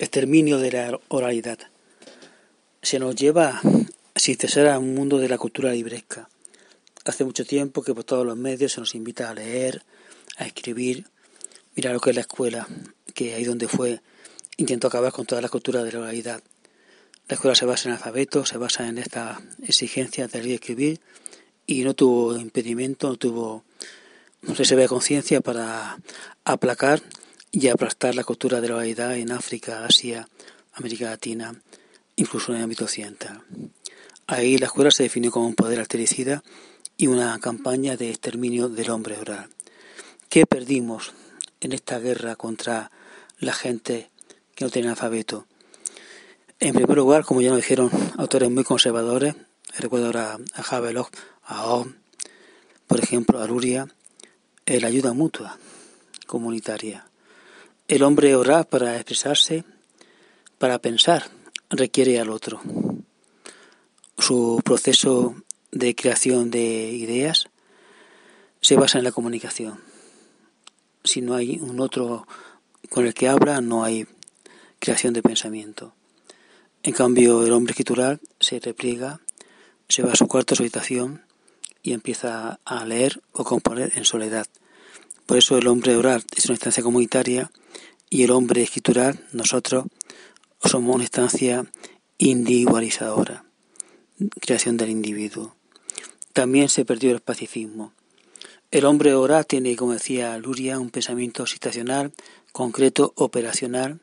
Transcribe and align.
exterminio 0.00 0.58
de 0.58 0.72
la 0.72 1.00
oralidad. 1.08 1.58
Se 2.80 2.98
nos 2.98 3.14
lleva 3.14 3.60
sin 4.16 4.36
cesar 4.38 4.68
a 4.68 4.78
un 4.78 4.94
mundo 4.94 5.18
de 5.18 5.28
la 5.28 5.36
cultura 5.36 5.72
libresca. 5.72 6.30
Hace 7.04 7.24
mucho 7.24 7.44
tiempo 7.44 7.82
que 7.82 7.94
por 7.94 8.04
todos 8.04 8.24
los 8.24 8.36
medios 8.36 8.72
se 8.72 8.80
nos 8.80 8.94
invita 8.94 9.28
a 9.28 9.34
leer, 9.34 9.82
a 10.38 10.46
escribir. 10.46 11.06
Mira 11.76 11.92
lo 11.92 12.00
que 12.00 12.10
es 12.10 12.16
la 12.16 12.22
escuela, 12.22 12.66
que 13.14 13.34
ahí 13.34 13.44
donde 13.44 13.68
fue 13.68 14.00
intentó 14.56 14.88
acabar 14.88 15.12
con 15.12 15.26
toda 15.26 15.42
la 15.42 15.50
cultura 15.50 15.84
de 15.84 15.92
la 15.92 16.00
oralidad. 16.00 16.42
La 17.28 17.34
escuela 17.34 17.54
se 17.54 17.66
basa 17.66 17.90
en 17.90 17.94
alfabeto, 17.94 18.46
se 18.46 18.56
basa 18.56 18.88
en 18.88 18.96
esta 18.96 19.40
exigencia 19.62 20.28
de 20.28 20.38
leer 20.38 20.50
y 20.50 20.54
escribir 20.54 21.00
y 21.66 21.84
no 21.84 21.94
tuvo 21.94 22.36
impedimento, 22.36 23.08
no 23.08 23.16
tuvo 23.16 23.64
no 24.42 24.54
se 24.54 24.74
ve 24.74 24.88
conciencia 24.88 25.42
para 25.42 25.98
aplacar 26.44 27.02
y 27.52 27.68
aplastar 27.68 28.14
la 28.14 28.24
cultura 28.24 28.60
de 28.60 28.68
la 28.68 28.76
oralidad 28.76 29.16
en 29.16 29.32
África, 29.32 29.84
Asia, 29.84 30.28
América 30.72 31.10
Latina, 31.10 31.54
incluso 32.16 32.52
en 32.52 32.58
el 32.58 32.64
ámbito 32.64 32.84
occidental. 32.84 33.42
Ahí 34.26 34.58
la 34.58 34.66
escuela 34.66 34.90
se 34.90 35.02
definió 35.02 35.30
como 35.30 35.46
un 35.46 35.54
poder 35.54 35.80
altericida 35.80 36.42
y 36.96 37.08
una 37.08 37.38
campaña 37.40 37.96
de 37.96 38.10
exterminio 38.10 38.68
del 38.68 38.90
hombre 38.90 39.18
oral. 39.18 39.48
¿Qué 40.28 40.46
perdimos 40.46 41.12
en 41.60 41.72
esta 41.72 41.98
guerra 41.98 42.36
contra 42.36 42.90
la 43.38 43.52
gente 43.52 44.10
que 44.54 44.64
no 44.64 44.70
tiene 44.70 44.88
alfabeto? 44.88 45.46
En 46.60 46.74
primer 46.74 46.96
lugar, 46.96 47.24
como 47.24 47.40
ya 47.40 47.48
nos 47.48 47.58
dijeron 47.58 47.90
autores 48.18 48.50
muy 48.50 48.64
conservadores, 48.64 49.34
recuerdo 49.78 50.06
ahora 50.06 50.38
a 50.54 50.62
Havelock, 50.62 51.10
a 51.42 51.72
O, 51.72 51.88
por 52.86 53.02
ejemplo, 53.02 53.40
a 53.40 53.46
Luria, 53.46 53.88
la 54.66 54.86
ayuda 54.86 55.12
mutua 55.12 55.58
comunitaria. 56.26 57.06
El 57.90 58.04
hombre 58.04 58.36
ora 58.36 58.62
para 58.62 58.94
expresarse, 58.94 59.64
para 60.58 60.78
pensar, 60.78 61.28
requiere 61.70 62.20
al 62.20 62.30
otro. 62.30 62.60
Su 64.16 64.62
proceso 64.64 65.34
de 65.72 65.96
creación 65.96 66.52
de 66.52 66.92
ideas 66.92 67.48
se 68.60 68.76
basa 68.76 68.98
en 68.98 69.02
la 69.02 69.10
comunicación. 69.10 69.80
Si 71.02 71.20
no 71.20 71.34
hay 71.34 71.58
un 71.60 71.80
otro 71.80 72.28
con 72.90 73.08
el 73.08 73.12
que 73.12 73.28
habla, 73.28 73.60
no 73.60 73.82
hay 73.82 74.06
creación 74.78 75.12
de 75.12 75.24
pensamiento. 75.24 75.92
En 76.84 76.92
cambio, 76.92 77.44
el 77.44 77.50
hombre 77.50 77.72
escritural 77.72 78.20
se 78.38 78.60
repliega, 78.60 79.18
se 79.88 80.04
va 80.04 80.12
a 80.12 80.16
su 80.16 80.28
cuarto, 80.28 80.54
a 80.54 80.56
su 80.56 80.62
habitación 80.62 81.24
y 81.82 81.92
empieza 81.92 82.60
a 82.64 82.84
leer 82.84 83.20
o 83.32 83.42
componer 83.42 83.90
en 83.96 84.04
soledad. 84.04 84.46
Por 85.30 85.38
eso 85.38 85.56
el 85.56 85.68
hombre 85.68 85.94
oral 85.94 86.24
es 86.36 86.46
una 86.46 86.54
instancia 86.54 86.82
comunitaria 86.82 87.52
y 88.08 88.24
el 88.24 88.32
hombre 88.32 88.64
escritural, 88.64 89.24
nosotros, 89.30 89.84
somos 90.64 90.92
una 90.92 91.04
instancia 91.04 91.70
individualizadora, 92.18 93.44
creación 94.40 94.76
del 94.76 94.90
individuo. 94.90 95.54
También 96.32 96.68
se 96.68 96.84
perdió 96.84 97.12
el 97.12 97.20
pacifismo. 97.20 97.92
El 98.72 98.84
hombre 98.86 99.14
oral 99.14 99.46
tiene, 99.46 99.76
como 99.76 99.92
decía 99.92 100.36
Luria, 100.36 100.80
un 100.80 100.90
pensamiento 100.90 101.46
situacional, 101.46 102.12
concreto, 102.50 103.12
operacional, 103.14 104.00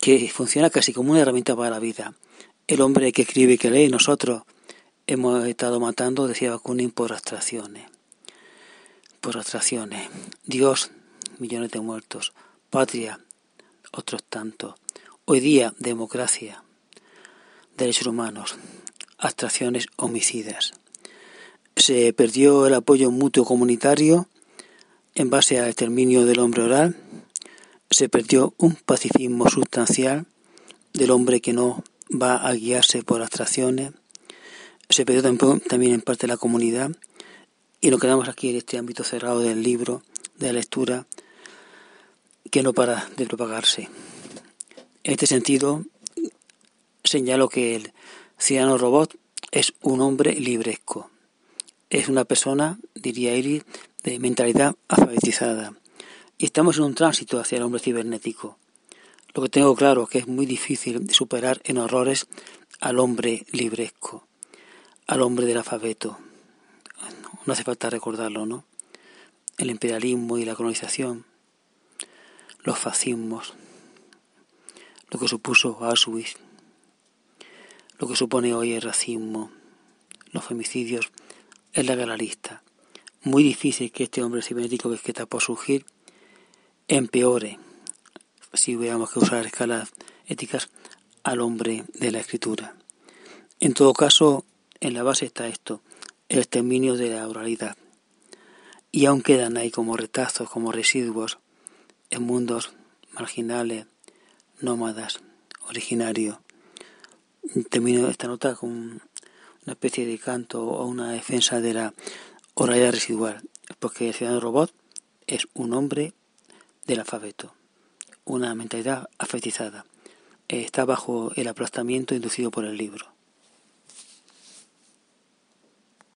que 0.00 0.28
funciona 0.30 0.70
casi 0.70 0.92
como 0.92 1.12
una 1.12 1.20
herramienta 1.20 1.54
para 1.54 1.70
la 1.70 1.78
vida. 1.78 2.16
El 2.66 2.80
hombre 2.80 3.12
que 3.12 3.22
escribe 3.22 3.52
y 3.52 3.58
que 3.58 3.70
lee, 3.70 3.88
nosotros 3.88 4.42
hemos 5.06 5.46
estado 5.46 5.78
matando, 5.78 6.26
decía 6.26 6.50
Bakunin, 6.50 6.90
por 6.90 7.12
abstracciones. 7.12 7.89
Por 9.20 9.36
abstracciones. 9.36 10.08
Dios, 10.44 10.90
millones 11.38 11.70
de 11.70 11.80
muertos. 11.80 12.32
Patria, 12.70 13.20
otros 13.92 14.24
tantos. 14.24 14.74
Hoy 15.24 15.40
día, 15.40 15.74
democracia, 15.78 16.64
derechos 17.76 18.06
humanos, 18.06 18.56
abstracciones 19.18 19.86
homicidas. 19.96 20.72
Se 21.76 22.12
perdió 22.12 22.66
el 22.66 22.74
apoyo 22.74 23.10
mutuo 23.10 23.44
comunitario 23.44 24.26
en 25.14 25.30
base 25.30 25.58
al 25.58 25.68
exterminio 25.68 26.24
del 26.24 26.38
hombre 26.38 26.62
oral. 26.62 26.96
Se 27.90 28.08
perdió 28.08 28.54
un 28.56 28.74
pacifismo 28.74 29.48
sustancial 29.50 30.26
del 30.92 31.10
hombre 31.10 31.40
que 31.40 31.52
no 31.52 31.84
va 32.10 32.36
a 32.36 32.52
guiarse 32.54 33.02
por 33.02 33.22
abstracciones 33.22 33.92
se 34.90 35.04
perdió 35.06 35.22
también 35.22 35.94
en 35.94 36.00
parte 36.00 36.26
la 36.26 36.36
comunidad 36.36 36.90
y 37.80 37.90
nos 37.90 38.00
quedamos 38.00 38.28
aquí 38.28 38.50
en 38.50 38.56
este 38.56 38.78
ámbito 38.78 39.04
cerrado 39.04 39.40
del 39.40 39.62
libro, 39.62 40.02
de 40.36 40.48
la 40.48 40.52
lectura, 40.54 41.06
que 42.50 42.62
no 42.62 42.72
para 42.72 43.08
de 43.16 43.26
propagarse. 43.26 43.88
En 45.04 45.12
este 45.12 45.26
sentido, 45.26 45.84
señalo 47.04 47.48
que 47.48 47.76
el 47.76 47.92
ciudadano 48.38 48.78
robot 48.78 49.16
es 49.50 49.72
un 49.82 50.00
hombre 50.00 50.34
libresco. 50.34 51.10
Es 51.88 52.08
una 52.08 52.24
persona, 52.24 52.78
diría 52.94 53.34
Iris, 53.36 53.64
de 54.02 54.18
mentalidad 54.18 54.76
alfabetizada. 54.88 55.74
Y 56.38 56.46
estamos 56.46 56.78
en 56.78 56.84
un 56.84 56.94
tránsito 56.94 57.40
hacia 57.40 57.58
el 57.58 57.64
hombre 57.64 57.80
cibernético. 57.80 58.58
Lo 59.34 59.42
que 59.42 59.48
tengo 59.48 59.74
claro 59.74 60.04
es 60.04 60.08
que 60.10 60.18
es 60.18 60.28
muy 60.28 60.46
difícil 60.46 61.10
superar 61.12 61.60
en 61.64 61.78
horrores 61.78 62.26
al 62.80 62.98
hombre 62.98 63.44
libresco 63.52 64.26
al 65.10 65.22
hombre 65.22 65.44
del 65.44 65.58
alfabeto. 65.58 66.18
No 67.46 67.52
hace 67.52 67.64
falta 67.64 67.90
recordarlo, 67.90 68.46
¿no? 68.46 68.64
El 69.56 69.70
imperialismo 69.70 70.38
y 70.38 70.44
la 70.44 70.54
colonización, 70.54 71.24
los 72.62 72.78
fascismos, 72.78 73.54
lo 75.10 75.18
que 75.18 75.28
supuso 75.28 75.78
Auschwitz, 75.84 76.36
lo 77.98 78.08
que 78.08 78.16
supone 78.16 78.54
hoy 78.54 78.72
el 78.72 78.82
racismo, 78.82 79.50
los 80.32 80.44
femicidios, 80.44 81.10
es 81.72 81.86
la 81.86 81.94
gran 81.94 82.18
lista. 82.18 82.62
Muy 83.22 83.42
difícil 83.42 83.92
que 83.92 84.04
este 84.04 84.22
hombre 84.22 84.42
cibernético 84.42 84.90
que 84.90 85.10
está 85.10 85.26
por 85.26 85.42
surgir 85.42 85.84
empeore, 86.88 87.58
si 88.54 88.76
hubiéramos 88.76 89.10
que 89.10 89.18
usar 89.18 89.46
escalas 89.46 89.90
éticas, 90.26 90.70
al 91.22 91.40
hombre 91.40 91.84
de 91.94 92.10
la 92.10 92.20
escritura. 92.20 92.74
En 93.60 93.74
todo 93.74 93.92
caso, 93.92 94.44
en 94.80 94.94
la 94.94 95.02
base 95.02 95.26
está 95.26 95.48
esto, 95.48 95.82
el 96.30 96.38
exterminio 96.38 96.96
de 96.96 97.10
la 97.10 97.28
oralidad. 97.28 97.76
Y 98.92 99.06
aún 99.06 99.20
quedan 99.20 99.56
ahí 99.56 99.72
como 99.72 99.96
retazos, 99.96 100.48
como 100.48 100.70
residuos, 100.70 101.38
en 102.08 102.22
mundos 102.22 102.72
marginales, 103.10 103.86
nómadas, 104.60 105.20
originarios. 105.68 106.38
Termino 107.68 108.06
esta 108.08 108.28
nota 108.28 108.54
con 108.54 108.70
una 108.70 109.72
especie 109.72 110.06
de 110.06 110.18
canto 110.18 110.64
o 110.64 110.86
una 110.86 111.10
defensa 111.10 111.60
de 111.60 111.74
la 111.74 111.94
oralidad 112.54 112.92
residual, 112.92 113.42
porque 113.80 114.08
el 114.08 114.14
ciudadano 114.14 114.40
robot 114.40 114.72
es 115.26 115.48
un 115.54 115.72
hombre 115.72 116.12
del 116.86 117.00
alfabeto, 117.00 117.54
una 118.24 118.54
mentalidad 118.54 119.10
afetizada. 119.18 119.84
Está 120.46 120.84
bajo 120.84 121.32
el 121.34 121.48
aplastamiento 121.48 122.14
inducido 122.14 122.52
por 122.52 122.64
el 122.64 122.76
libro. 122.76 123.09